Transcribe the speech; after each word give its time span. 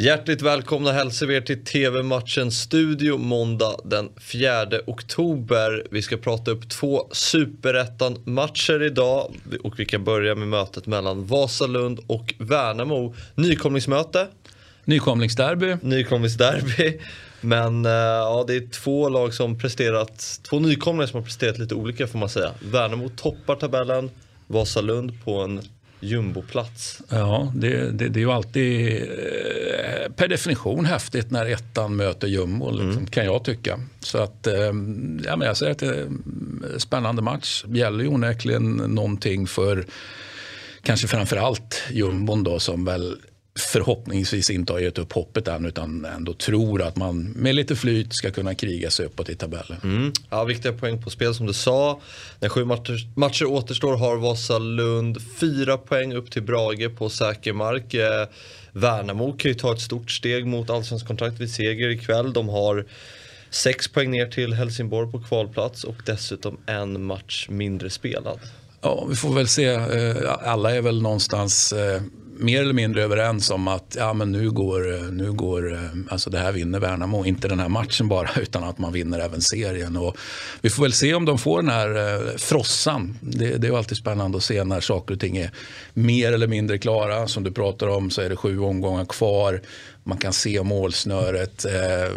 Hjärtligt 0.00 0.42
välkomna 0.42 0.92
hälsar 0.92 1.26
vi 1.26 1.36
er 1.36 1.40
till 1.40 1.64
TV-matchen 1.64 2.50
Studio 2.50 3.18
måndag 3.18 3.76
den 3.84 4.08
4 4.20 4.66
oktober. 4.86 5.86
Vi 5.90 6.02
ska 6.02 6.16
prata 6.16 6.50
upp 6.50 6.68
två 6.68 7.08
superettan-matcher 7.12 8.82
idag 8.82 9.34
och 9.62 9.80
vi 9.80 9.84
kan 9.84 10.04
börja 10.04 10.34
med 10.34 10.48
mötet 10.48 10.86
mellan 10.86 11.26
Vasalund 11.26 12.00
och 12.06 12.34
Värnamo. 12.38 13.14
Nykomlingsmöte. 13.34 14.26
Nykomlingsderby. 14.84 15.76
Nykomlingsderby. 15.82 17.00
Men 17.40 17.86
uh, 17.86 17.92
ja, 17.92 18.44
det 18.46 18.54
är 18.54 18.70
två 18.70 19.08
lag 19.08 19.34
som 19.34 19.58
presterat, 19.58 20.40
två 20.42 20.58
nykomlingar 20.58 21.06
som 21.06 21.20
har 21.20 21.24
presterat 21.24 21.58
lite 21.58 21.74
olika 21.74 22.06
får 22.06 22.18
man 22.18 22.28
säga. 22.28 22.50
Värnamo 22.60 23.08
toppar 23.08 23.56
tabellen, 23.56 24.10
Vasalund 24.46 25.24
på 25.24 25.40
en 25.40 25.60
jumboplats. 26.00 27.02
Ja, 27.08 27.52
det, 27.54 27.90
det, 27.90 28.08
det, 28.08 28.20
är 28.20 28.22
ju 28.22 28.30
alltid 28.32 28.96
eh, 29.02 30.12
per 30.16 30.28
definition 30.28 30.84
häftigt 30.84 31.30
när 31.30 31.46
ettan 31.46 31.96
möter 31.96 32.28
jumbo, 32.28 32.70
liksom, 32.70 32.90
mm. 32.90 33.06
kan 33.06 33.24
jag 33.24 33.44
tycka. 33.44 33.80
Så 34.00 34.18
att, 34.18 34.46
eh, 34.46 34.54
ja, 35.24 35.36
men 35.36 35.40
jag 35.40 35.56
säger 35.56 35.72
att 35.72 35.78
det 35.78 35.86
är 35.86 36.02
en 36.02 36.80
spännande 36.80 37.22
match. 37.22 37.64
Gäller 37.68 38.04
ju 38.04 38.10
onekligen 38.10 38.72
någonting 38.76 39.46
för 39.46 39.86
kanske 40.82 41.08
framför 41.08 41.36
allt 41.36 41.82
jumbon 41.90 42.44
då 42.44 42.58
som 42.58 42.84
väl 42.84 43.16
förhoppningsvis 43.58 44.50
inte 44.50 44.72
har 44.72 44.80
gett 44.80 44.98
upp 44.98 45.12
hoppet 45.12 45.48
än 45.48 45.64
utan 45.64 46.04
ändå 46.04 46.32
tror 46.32 46.82
att 46.82 46.96
man 46.96 47.22
med 47.22 47.54
lite 47.54 47.76
flyt 47.76 48.14
ska 48.14 48.30
kunna 48.30 48.54
kriga 48.54 48.90
sig 48.90 49.06
uppåt 49.06 49.28
i 49.28 49.34
tabellen. 49.34 49.80
Mm. 49.82 50.12
Ja, 50.30 50.44
viktiga 50.44 50.72
poäng 50.72 51.02
på 51.02 51.10
spel 51.10 51.34
som 51.34 51.46
du 51.46 51.52
sa. 51.52 52.00
När 52.40 52.48
sju 52.48 52.64
matcher, 52.64 53.18
matcher 53.18 53.44
återstår 53.44 53.96
har 53.96 54.16
Vasalund 54.16 55.18
fyra 55.40 55.78
poäng 55.78 56.14
upp 56.14 56.30
till 56.30 56.42
Brage 56.42 56.96
på 56.96 57.08
säker 57.08 57.52
mark. 57.52 57.94
Eh, 57.94 58.28
Värnamo 58.72 59.32
kan 59.32 59.50
ju 59.50 59.54
ta 59.54 59.72
ett 59.72 59.80
stort 59.80 60.10
steg 60.10 60.46
mot 60.46 60.70
allsvensk 60.70 61.06
kontrakt 61.06 61.40
vid 61.40 61.50
seger 61.50 61.88
ikväll. 61.88 62.32
De 62.32 62.48
har 62.48 62.86
sex 63.50 63.88
poäng 63.88 64.10
ner 64.10 64.26
till 64.26 64.52
Helsingborg 64.52 65.12
på 65.12 65.22
kvalplats 65.22 65.84
och 65.84 65.96
dessutom 66.06 66.58
en 66.66 67.04
match 67.04 67.46
mindre 67.50 67.90
spelad. 67.90 68.40
Ja, 68.80 69.06
vi 69.10 69.16
får 69.16 69.34
väl 69.34 69.48
se. 69.48 69.66
Eh, 69.66 70.16
alla 70.42 70.74
är 70.74 70.82
väl 70.82 71.02
någonstans 71.02 71.72
eh, 71.72 72.02
mer 72.40 72.60
eller 72.60 72.72
mindre 72.72 73.02
överens 73.02 73.50
om 73.50 73.68
att 73.68 73.96
ja, 73.98 74.12
men 74.12 74.32
nu 74.32 74.50
går, 74.50 75.10
nu 75.10 75.32
går 75.32 75.90
alltså 76.08 76.30
det 76.30 76.38
här 76.38 76.52
vinner 76.52 76.80
Värnamo. 76.80 77.24
Inte 77.24 77.48
den 77.48 77.60
här 77.60 77.68
matchen 77.68 78.08
bara, 78.08 78.30
utan 78.40 78.64
att 78.64 78.78
man 78.78 78.92
vinner 78.92 79.18
även 79.18 79.40
serien. 79.40 79.96
Och 79.96 80.16
vi 80.60 80.70
får 80.70 80.82
väl 80.82 80.92
se 80.92 81.14
om 81.14 81.24
de 81.24 81.38
får 81.38 81.62
den 81.62 81.70
här 81.70 82.14
eh, 82.14 82.36
frossan. 82.36 83.18
Det, 83.20 83.56
det 83.56 83.68
är 83.68 83.76
alltid 83.76 83.98
spännande 83.98 84.38
att 84.38 84.44
se 84.44 84.64
när 84.64 84.80
saker 84.80 85.14
och 85.14 85.20
ting 85.20 85.36
är 85.36 85.50
mer 85.94 86.32
eller 86.32 86.46
mindre 86.46 86.78
klara. 86.78 87.28
Som 87.28 87.44
du 87.44 87.52
pratar 87.52 87.86
om 87.86 88.10
så 88.10 88.20
är 88.20 88.28
det 88.28 88.36
sju 88.36 88.58
omgångar 88.58 89.04
kvar. 89.04 89.60
Man 90.04 90.18
kan 90.18 90.32
se 90.32 90.62
målsnöret 90.62 91.64
eh, 91.64 92.14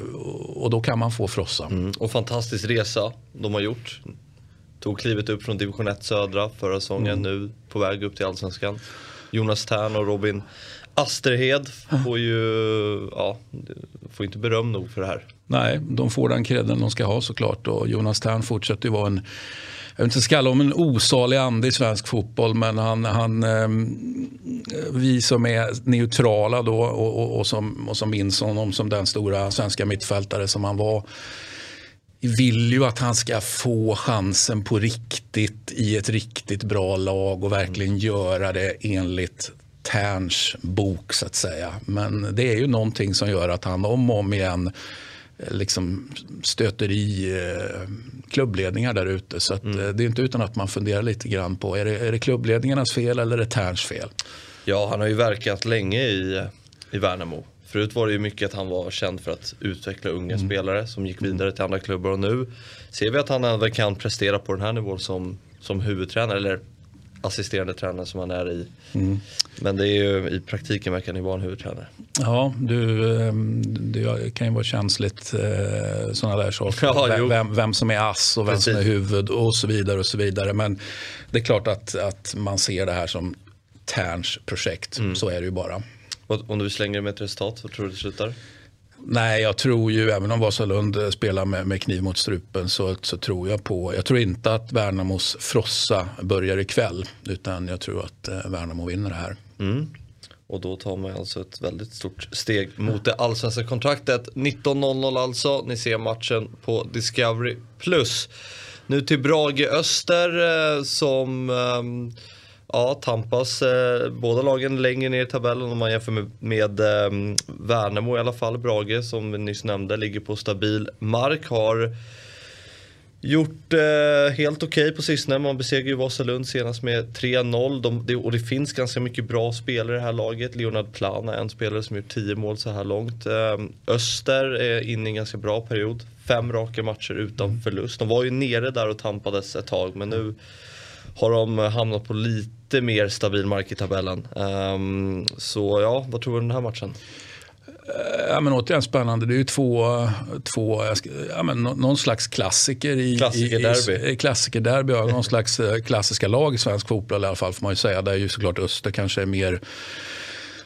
och 0.55 0.69
då 0.69 0.81
kan 0.81 0.99
man 0.99 1.11
få 1.11 1.27
frossan. 1.27 1.71
Mm. 1.71 1.91
Och 1.99 2.11
fantastisk 2.11 2.65
resa 2.65 3.13
de 3.33 3.53
har 3.53 3.61
gjort. 3.61 4.01
Tog 4.79 4.99
klivet 4.99 5.29
upp 5.29 5.43
från 5.43 5.57
division 5.57 5.87
1 5.87 6.03
södra 6.03 6.49
förra 6.49 6.79
säsongen, 6.79 7.25
mm. 7.25 7.41
nu 7.41 7.49
på 7.69 7.79
väg 7.79 8.03
upp 8.03 8.15
till 8.15 8.25
allsvenskan. 8.25 8.79
Jonas 9.33 9.65
Tern 9.65 9.95
och 9.95 10.07
Robin 10.07 10.43
Asterhed 10.95 11.67
får 12.03 12.19
ju, 12.19 13.09
ja, 13.11 13.37
får 14.11 14.25
inte 14.25 14.37
beröm 14.37 14.71
nog 14.71 14.91
för 14.91 15.01
det 15.01 15.07
här. 15.07 15.25
Nej, 15.47 15.79
de 15.89 16.09
får 16.09 16.29
den 16.29 16.43
credden 16.43 16.79
de 16.79 16.91
ska 16.91 17.05
ha 17.05 17.21
såklart 17.21 17.67
och 17.67 17.87
Jonas 17.87 18.19
Tern 18.19 18.43
fortsätter 18.43 18.85
ju 18.85 18.91
vara 18.93 19.07
en 19.07 19.21
jag 19.95 20.03
vill 20.03 20.07
inte 20.07 20.21
skalla 20.21 20.49
om 20.49 20.61
en 20.61 20.73
osalig 20.73 21.37
ande 21.37 21.67
i 21.67 21.71
svensk 21.71 22.07
fotboll 22.07 22.53
men 22.53 22.77
han, 22.77 23.05
han, 23.05 23.43
eh, 23.43 23.67
vi 24.91 25.21
som 25.21 25.45
är 25.45 25.89
neutrala 25.89 26.61
då 26.61 26.81
och, 26.81 27.19
och, 27.19 27.39
och, 27.39 27.47
som, 27.47 27.89
och 27.89 27.97
som 27.97 28.09
minns 28.09 28.41
honom 28.41 28.73
som 28.73 28.89
den 28.89 29.05
stora 29.05 29.51
svenska 29.51 29.85
mittfältare 29.85 30.47
som 30.47 30.63
han 30.63 30.77
var 30.77 31.03
vill 32.27 32.71
ju 32.71 32.85
att 32.85 32.99
han 32.99 33.15
ska 33.15 33.41
få 33.41 33.95
chansen 33.95 34.63
på 34.63 34.79
riktigt 34.79 35.71
i 35.71 35.97
ett 35.97 36.09
riktigt 36.09 36.63
bra 36.63 36.97
lag 36.97 37.43
och 37.43 37.51
verkligen 37.51 37.97
göra 37.97 38.53
det 38.53 38.75
enligt 38.81 39.51
Terns 39.81 40.55
bok 40.61 41.13
så 41.13 41.25
att 41.25 41.35
säga. 41.35 41.73
Men 41.85 42.35
det 42.35 42.53
är 42.53 42.57
ju 42.57 42.67
någonting 42.67 43.13
som 43.13 43.29
gör 43.29 43.49
att 43.49 43.63
han 43.63 43.85
om 43.85 44.09
och 44.09 44.19
om 44.19 44.33
igen 44.33 44.71
eh, 45.37 45.53
liksom 45.53 46.11
stöter 46.43 46.91
i 46.91 47.31
eh, 47.31 47.89
klubbledningar 48.29 48.93
där 48.93 49.05
ute. 49.05 49.39
Så 49.39 49.53
mm. 49.53 49.79
Eh, 49.79 49.87
det 49.87 50.03
är 50.03 50.07
inte 50.07 50.21
utan 50.21 50.41
att 50.41 50.55
man 50.55 50.67
funderar 50.67 51.01
lite 51.01 51.27
grann 51.27 51.55
på 51.55 51.75
är 51.75 51.85
det, 51.85 51.99
är 51.99 52.11
det 52.11 52.19
klubbledningarnas 52.19 52.93
fel 52.93 53.19
eller 53.19 53.37
är 53.37 53.41
det 53.41 53.49
Terns 53.51 53.85
fel? 53.85 54.09
Ja, 54.65 54.87
han 54.89 54.99
har 54.99 55.07
ju 55.07 55.13
verkat 55.13 55.65
länge 55.65 56.01
i, 56.01 56.43
i 56.91 56.97
Värnamo. 56.97 57.45
Förut 57.73 57.95
var 57.95 58.07
det 58.07 58.13
ju 58.13 58.19
mycket 58.19 58.49
att 58.49 58.53
han 58.53 58.67
var 58.67 58.91
känd 58.91 59.21
för 59.21 59.31
att 59.31 59.53
utveckla 59.59 60.11
unga 60.11 60.35
mm. 60.35 60.47
spelare 60.47 60.87
som 60.87 61.05
gick 61.05 61.21
vidare 61.21 61.51
till 61.51 61.63
andra 61.63 61.79
klubbar 61.79 62.09
och 62.09 62.19
nu 62.19 62.47
ser 62.91 63.11
vi 63.11 63.17
att 63.17 63.29
han 63.29 63.43
även 63.43 63.71
kan 63.71 63.95
prestera 63.95 64.39
på 64.39 64.53
den 64.53 64.61
här 64.61 64.73
nivån 64.73 64.99
som, 64.99 65.39
som 65.59 65.81
huvudtränare 65.81 66.37
eller 66.37 66.59
assisterande 67.21 67.73
tränare 67.73 68.05
som 68.05 68.19
han 68.19 68.31
är 68.31 68.51
i. 68.51 68.67
Mm. 68.93 69.19
Men 69.61 69.75
det 69.77 69.87
är 69.87 70.03
ju, 70.03 70.29
i 70.29 70.39
praktiken 70.39 70.93
verkar 70.93 71.13
han 71.13 71.23
vara 71.23 71.35
en 71.35 71.41
huvudtränare. 71.41 71.87
Ja, 72.19 72.53
du, 72.57 73.11
ehm, 73.21 73.61
det 73.65 74.33
kan 74.33 74.47
ju 74.47 74.53
vara 74.53 74.63
känsligt 74.63 75.33
eh, 75.33 76.13
sådana 76.13 76.43
där 76.43 76.51
saker. 76.51 76.87
Ja, 77.17 77.25
vem, 77.25 77.55
vem, 77.55 77.73
som 77.73 77.91
är 77.91 78.09
ass 78.11 78.37
och 78.37 78.47
vem 78.47 78.55
Precis. 78.55 78.73
som 78.73 78.81
är 78.81 78.85
huvud 78.85 79.29
och 79.29 79.55
så 79.55 79.67
vidare. 79.67 79.99
och 79.99 80.05
så 80.05 80.17
vidare. 80.17 80.53
Men 80.53 80.79
det 81.31 81.39
är 81.39 81.43
klart 81.43 81.67
att, 81.67 81.95
att 81.95 82.35
man 82.37 82.57
ser 82.57 82.85
det 82.85 82.91
här 82.93 83.07
som 83.07 83.35
Terns 83.85 84.39
projekt. 84.45 84.99
Mm. 84.99 85.15
Så 85.15 85.29
är 85.29 85.39
det 85.39 85.45
ju 85.45 85.51
bara. 85.51 85.83
Om 86.47 86.59
du 86.59 86.69
slänger 86.69 87.01
med 87.01 87.13
ett 87.13 87.21
resultat, 87.21 87.59
vad 87.63 87.71
tror 87.71 87.85
du 87.85 87.91
det 87.91 87.97
slutar? 87.97 88.33
Nej, 89.05 89.41
jag 89.41 89.57
tror 89.57 89.91
ju, 89.91 90.11
även 90.11 90.31
om 90.31 90.39
Vasalund 90.39 90.97
spelar 91.13 91.45
med, 91.45 91.67
med 91.67 91.81
kniv 91.81 92.03
mot 92.03 92.17
strupen 92.17 92.69
så, 92.69 92.95
så 93.01 93.17
tror 93.17 93.49
jag 93.49 93.63
på, 93.63 93.95
jag 93.95 94.05
tror 94.05 94.19
inte 94.19 94.53
att 94.53 94.71
Värnamos 94.71 95.37
frossa 95.39 96.09
börjar 96.21 96.57
ikväll 96.57 97.05
utan 97.23 97.67
jag 97.67 97.79
tror 97.79 98.05
att 98.05 98.27
eh, 98.27 98.49
Värnamo 98.49 98.85
vinner 98.85 99.09
det 99.09 99.15
här. 99.15 99.35
Mm. 99.59 99.89
Och 100.47 100.61
då 100.61 100.75
tar 100.75 100.97
man 100.97 101.11
alltså 101.11 101.41
ett 101.41 101.61
väldigt 101.61 101.93
stort 101.93 102.27
steg 102.31 102.69
mot 102.75 103.05
det 103.05 103.13
allsvenska 103.13 103.67
kontraktet. 103.67 104.29
19.00 104.35 105.19
alltså, 105.19 105.61
ni 105.61 105.77
ser 105.77 105.97
matchen 105.97 106.49
på 106.65 106.87
Discovery+. 106.93 107.55
Nu 108.87 109.01
till 109.01 109.19
Brage 109.19 109.67
Öster 109.71 110.29
eh, 110.77 110.83
som 110.83 111.49
eh, 111.49 111.83
Ja, 112.75 112.93
tampas 112.93 113.61
eh, 113.61 114.09
båda 114.09 114.41
lagen 114.41 114.81
längre 114.81 115.09
ner 115.09 115.21
i 115.21 115.25
tabellen 115.25 115.71
om 115.71 115.77
man 115.77 115.91
jämför 115.91 116.11
med, 116.11 116.31
med 116.39 116.79
eh, 116.79 117.35
Värnamo 117.45 118.17
i 118.17 118.19
alla 118.19 118.33
fall. 118.33 118.57
Brage 118.57 119.03
som 119.03 119.31
vi 119.31 119.37
nyss 119.37 119.63
nämnde 119.63 119.97
ligger 119.97 120.19
på 120.19 120.35
stabil 120.35 120.89
mark. 120.99 121.47
Har 121.47 121.95
gjort 123.21 123.73
eh, 123.73 124.35
helt 124.37 124.63
okej 124.63 124.83
okay 124.83 124.91
på 124.91 125.01
sistone. 125.01 125.39
Man 125.39 125.57
besegrade 125.57 125.89
ju 125.89 125.95
Vasalund 125.95 126.47
senast 126.47 126.83
med 126.83 127.17
3-0. 127.17 127.81
De, 127.81 128.05
det, 128.05 128.15
och 128.15 128.31
det 128.31 128.39
finns 128.39 128.73
ganska 128.73 128.99
mycket 128.99 129.25
bra 129.25 129.53
spelare 129.53 129.95
i 129.95 129.99
det 129.99 130.05
här 130.05 130.13
laget. 130.13 130.55
Leonard 130.55 130.93
Plana 130.93 131.35
är 131.35 131.41
en 131.41 131.49
spelare 131.49 131.83
som 131.83 131.95
gjort 131.95 132.09
10 132.09 132.35
mål 132.35 132.57
så 132.57 132.69
här 132.69 132.83
långt. 132.83 133.25
Eh, 133.25 133.93
Öster 133.93 134.45
är 134.45 134.89
inne 134.89 135.05
i 135.05 135.09
en 135.09 135.15
ganska 135.15 135.37
bra 135.37 135.61
period. 135.61 136.03
Fem 136.27 136.53
raka 136.53 136.83
matcher 136.83 137.13
utan 137.13 137.61
förlust. 137.61 137.99
De 137.99 138.07
var 138.07 138.23
ju 138.23 138.31
nere 138.31 138.71
där 138.71 138.89
och 138.89 138.97
tampades 138.97 139.55
ett 139.55 139.67
tag 139.67 139.95
men 139.95 140.09
nu 140.09 140.35
har 141.15 141.31
de 141.31 141.57
hamnat 141.57 142.03
på 142.03 142.13
lite 142.13 142.62
mer 142.81 143.07
stabil 143.07 143.45
mark 143.45 143.71
i 143.71 143.75
tabellen. 143.75 144.27
Um, 144.35 145.27
så 145.37 145.81
ja, 145.81 146.05
vad 146.09 146.21
tror 146.21 146.33
du 146.33 146.39
om 146.39 146.47
den 146.47 146.55
här 146.55 146.61
matchen? 146.61 146.93
Eh, 147.67 148.25
ja, 148.29 148.39
men 148.39 148.53
återigen 148.53 148.81
spännande. 148.81 149.25
Det 149.25 149.33
är 149.33 149.37
ju 149.37 149.43
två, 149.43 149.85
två 150.43 150.81
ja, 151.29 151.43
men 151.43 151.63
någon 151.63 151.97
slags 151.97 152.27
klassiker 152.27 152.97
i 152.97 153.17
klassikerderby. 153.17 154.07
I, 154.07 154.11
i, 154.11 154.15
klassikerderby 154.15 154.93
ja, 154.93 155.05
någon 155.05 155.23
slags 155.23 155.59
eh, 155.59 155.79
klassiska 155.81 156.27
lag 156.27 156.55
i 156.55 156.57
svensk 156.57 156.87
fotboll 156.87 157.23
i 157.23 157.27
alla 157.27 157.35
fall 157.35 157.53
får 157.53 157.63
man 157.63 157.71
ju 157.71 157.75
säga. 157.75 158.01
Där 158.01 158.15
ju 158.15 158.29
såklart 158.29 158.59
Öster 158.59 158.91
kanske 158.91 159.21
är 159.21 159.25
mer 159.25 159.61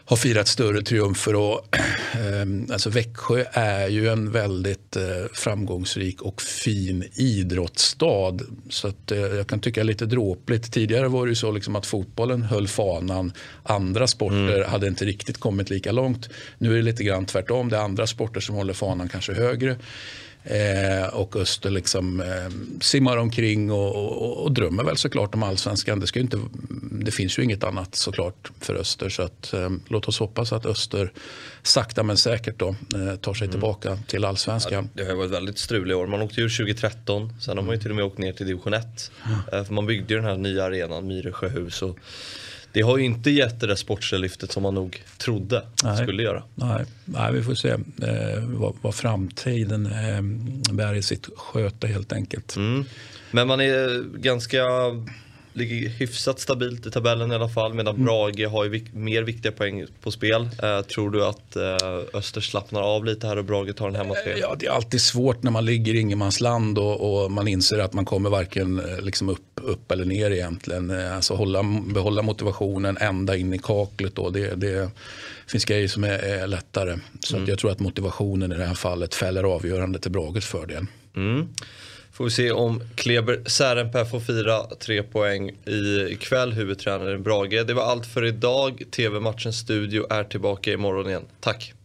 har 0.07 0.17
firat 0.17 0.47
större 0.47 0.81
triumfer. 0.81 1.35
Och, 1.35 1.77
eh, 2.13 2.73
alltså 2.73 2.89
Växjö 2.89 3.45
är 3.51 3.87
ju 3.87 4.09
en 4.09 4.31
väldigt 4.31 4.95
eh, 4.95 5.03
framgångsrik 5.33 6.21
och 6.21 6.41
fin 6.41 7.03
idrottsstad. 7.15 8.37
Så 8.69 8.87
att, 8.87 9.11
eh, 9.11 9.19
jag 9.19 9.47
kan 9.47 9.59
tycka 9.59 9.83
lite 9.83 10.05
dråpligt. 10.05 10.73
Tidigare 10.73 11.07
var 11.07 11.25
det 11.25 11.29
ju 11.29 11.35
så 11.35 11.51
liksom 11.51 11.75
att 11.75 11.85
fotbollen 11.85 12.41
höll 12.41 12.67
fanan. 12.67 13.31
Andra 13.63 14.07
sporter 14.07 14.55
mm. 14.55 14.69
hade 14.69 14.87
inte 14.87 15.05
riktigt 15.05 15.37
kommit 15.37 15.69
lika 15.69 15.91
långt. 15.91 16.29
Nu 16.57 16.71
är 16.71 16.75
det 16.75 16.81
lite 16.81 17.03
grann 17.03 17.25
tvärtom. 17.25 17.69
Det 17.69 17.77
är 17.77 17.81
andra 17.81 18.07
sporter 18.07 18.39
som 18.39 18.55
håller 18.55 18.73
fanan 18.73 19.09
kanske 19.09 19.33
högre. 19.33 19.75
Eh, 20.49 21.07
och 21.07 21.35
Öster 21.35 21.69
liksom, 21.69 22.21
eh, 22.21 22.79
simmar 22.81 23.17
omkring 23.17 23.71
och, 23.71 23.95
och, 23.95 24.43
och, 24.43 24.51
drömmer 24.51 24.83
väl 24.83 24.97
såklart 24.97 25.35
om 25.35 25.43
allsvenskan. 25.43 25.99
Det, 25.99 26.07
ska 26.07 26.19
inte, 26.19 26.39
det 26.91 27.11
finns 27.11 27.39
ju 27.39 27.43
inget 27.43 27.63
annat 27.63 27.95
såklart 27.95 28.51
för 28.59 28.75
Öster. 28.75 29.09
Så 29.09 29.21
att, 29.21 29.53
eh, 29.53 29.69
låt 29.87 30.07
oss 30.07 30.19
hoppas 30.19 30.53
att 30.53 30.65
Öster 30.65 31.11
sakta 31.63 32.03
men 32.03 32.17
säkert 32.17 32.59
då, 32.59 32.67
eh, 32.67 33.15
tar 33.15 33.33
sig 33.33 33.45
mm. 33.45 33.51
tillbaka 33.51 33.97
till 34.07 34.25
allsvenskan. 34.25 34.89
Ja, 34.93 35.03
det 35.03 35.09
har 35.09 35.15
varit 35.15 35.31
väldigt 35.31 35.57
struliga 35.57 35.97
år. 35.97 36.07
Man 36.07 36.21
åkte 36.21 36.41
ur 36.41 36.49
2013. 36.49 37.33
Sen 37.41 37.57
har 37.57 37.65
man 37.65 37.75
ju 37.75 37.81
till 37.81 37.89
och 37.89 37.95
med 37.95 38.05
åkt 38.05 38.17
ner 38.17 38.33
till 38.33 38.47
division 38.47 38.73
1. 38.73 39.11
Mm. 39.25 39.65
för 39.65 39.73
man 39.73 39.85
byggde 39.85 40.13
ju 40.13 40.19
den 40.19 40.29
här 40.29 40.37
nya 40.37 40.63
arenan, 40.63 41.07
Myre 41.07 41.31
sjöhus. 41.31 41.81
Och 41.81 41.99
det 42.71 42.81
har 42.81 42.97
ju 42.97 43.05
inte 43.05 43.31
gett 43.31 43.59
det 43.59 43.67
där 43.67 43.75
sportsliga 43.75 44.19
lyftet 44.19 44.51
som 44.51 44.63
man 44.63 44.73
nog 44.73 45.03
trodde 45.17 45.63
Nej. 45.83 45.97
skulle 45.97 46.23
göra. 46.23 46.43
Nej, 46.55 46.85
Nej 47.05 47.33
vi 47.33 47.43
får 47.43 47.55
se 47.55 47.69
eh, 47.69 48.43
vad, 48.43 48.75
vad 48.81 48.95
framtiden 48.95 49.85
eh, 49.85 50.21
bär 50.73 50.93
i 50.93 51.01
sitt 51.01 51.29
sköte 51.37 51.87
helt 51.87 52.13
enkelt. 52.13 52.55
Mm. 52.55 52.85
Men 53.31 53.47
man 53.47 53.61
är 53.61 54.03
ganska 54.17 54.63
ligger 55.57 55.89
hyfsat 55.89 56.39
stabilt 56.39 56.85
i 56.85 56.91
tabellen 56.91 57.31
i 57.31 57.35
alla 57.35 57.49
fall 57.49 57.73
medan 57.73 57.95
mm. 57.95 58.05
Brage 58.05 58.47
har 58.47 58.63
ju 58.63 58.69
vik 58.69 58.93
mer 58.93 59.23
viktiga 59.23 59.51
poäng 59.51 59.85
på 60.01 60.11
spel. 60.11 60.49
Eh, 60.63 60.81
tror 60.81 61.11
du 61.11 61.25
att 61.25 61.55
eh, 61.55 62.17
Öster 62.17 62.41
slappnar 62.41 62.81
av 62.81 63.05
lite 63.05 63.27
här 63.27 63.37
och 63.37 63.45
Brage 63.45 63.75
tar 63.75 63.87
en 63.87 63.95
hemmaspel? 63.95 64.39
Ja, 64.41 64.55
det 64.59 64.65
är 64.65 64.71
alltid 64.71 65.01
svårt 65.01 65.43
när 65.43 65.51
man 65.51 65.65
ligger 65.65 65.93
i 65.93 65.99
ingenmansland 65.99 66.77
och, 66.77 67.23
och 67.23 67.31
man 67.31 67.47
inser 67.47 67.79
att 67.79 67.93
man 67.93 68.05
kommer 68.05 68.29
varken 68.29 68.79
eh, 68.79 69.01
liksom 69.01 69.29
upp, 69.29 69.59
upp 69.61 69.91
eller 69.91 70.05
ner 70.05 70.31
egentligen. 70.31 70.89
Eh, 70.89 71.15
alltså 71.15 71.35
hålla, 71.35 71.63
behålla 71.93 72.21
motivationen 72.21 72.97
ända 72.97 73.37
in 73.37 73.53
i 73.53 73.59
kaklet 73.59 74.15
då, 74.15 74.29
det, 74.29 74.55
det 74.55 74.89
finns 75.47 75.65
grejer 75.65 75.87
som 75.87 76.03
är, 76.03 76.19
är 76.19 76.47
lättare. 76.47 76.97
Så 77.19 77.35
mm. 77.35 77.49
jag 77.49 77.59
tror 77.59 77.71
att 77.71 77.79
motivationen 77.79 78.51
i 78.51 78.55
det 78.55 78.65
här 78.65 78.75
fallet 78.75 79.15
fäller 79.15 79.43
avgörande 79.43 79.99
till 79.99 80.11
Brages 80.11 80.45
fördel. 80.45 80.85
Mm. 81.15 81.47
Får 82.17 82.23
vi 82.23 82.31
se 82.31 82.51
om 82.51 82.83
Kleber 82.95 83.41
Särenpää 83.45 84.05
får 84.05 84.19
fira 84.19 84.63
tre 84.63 85.03
poäng 85.03 85.49
i 86.09 86.17
kväll, 86.19 86.53
huvudtränaren 86.53 87.23
Brage. 87.23 87.63
Det 87.67 87.73
var 87.73 87.83
allt 87.83 88.05
för 88.05 88.25
idag. 88.25 88.83
TV-matchens 88.91 89.57
studio 89.57 90.07
är 90.09 90.23
tillbaka 90.23 90.71
imorgon 90.71 91.09
igen. 91.09 91.25
Tack! 91.39 91.76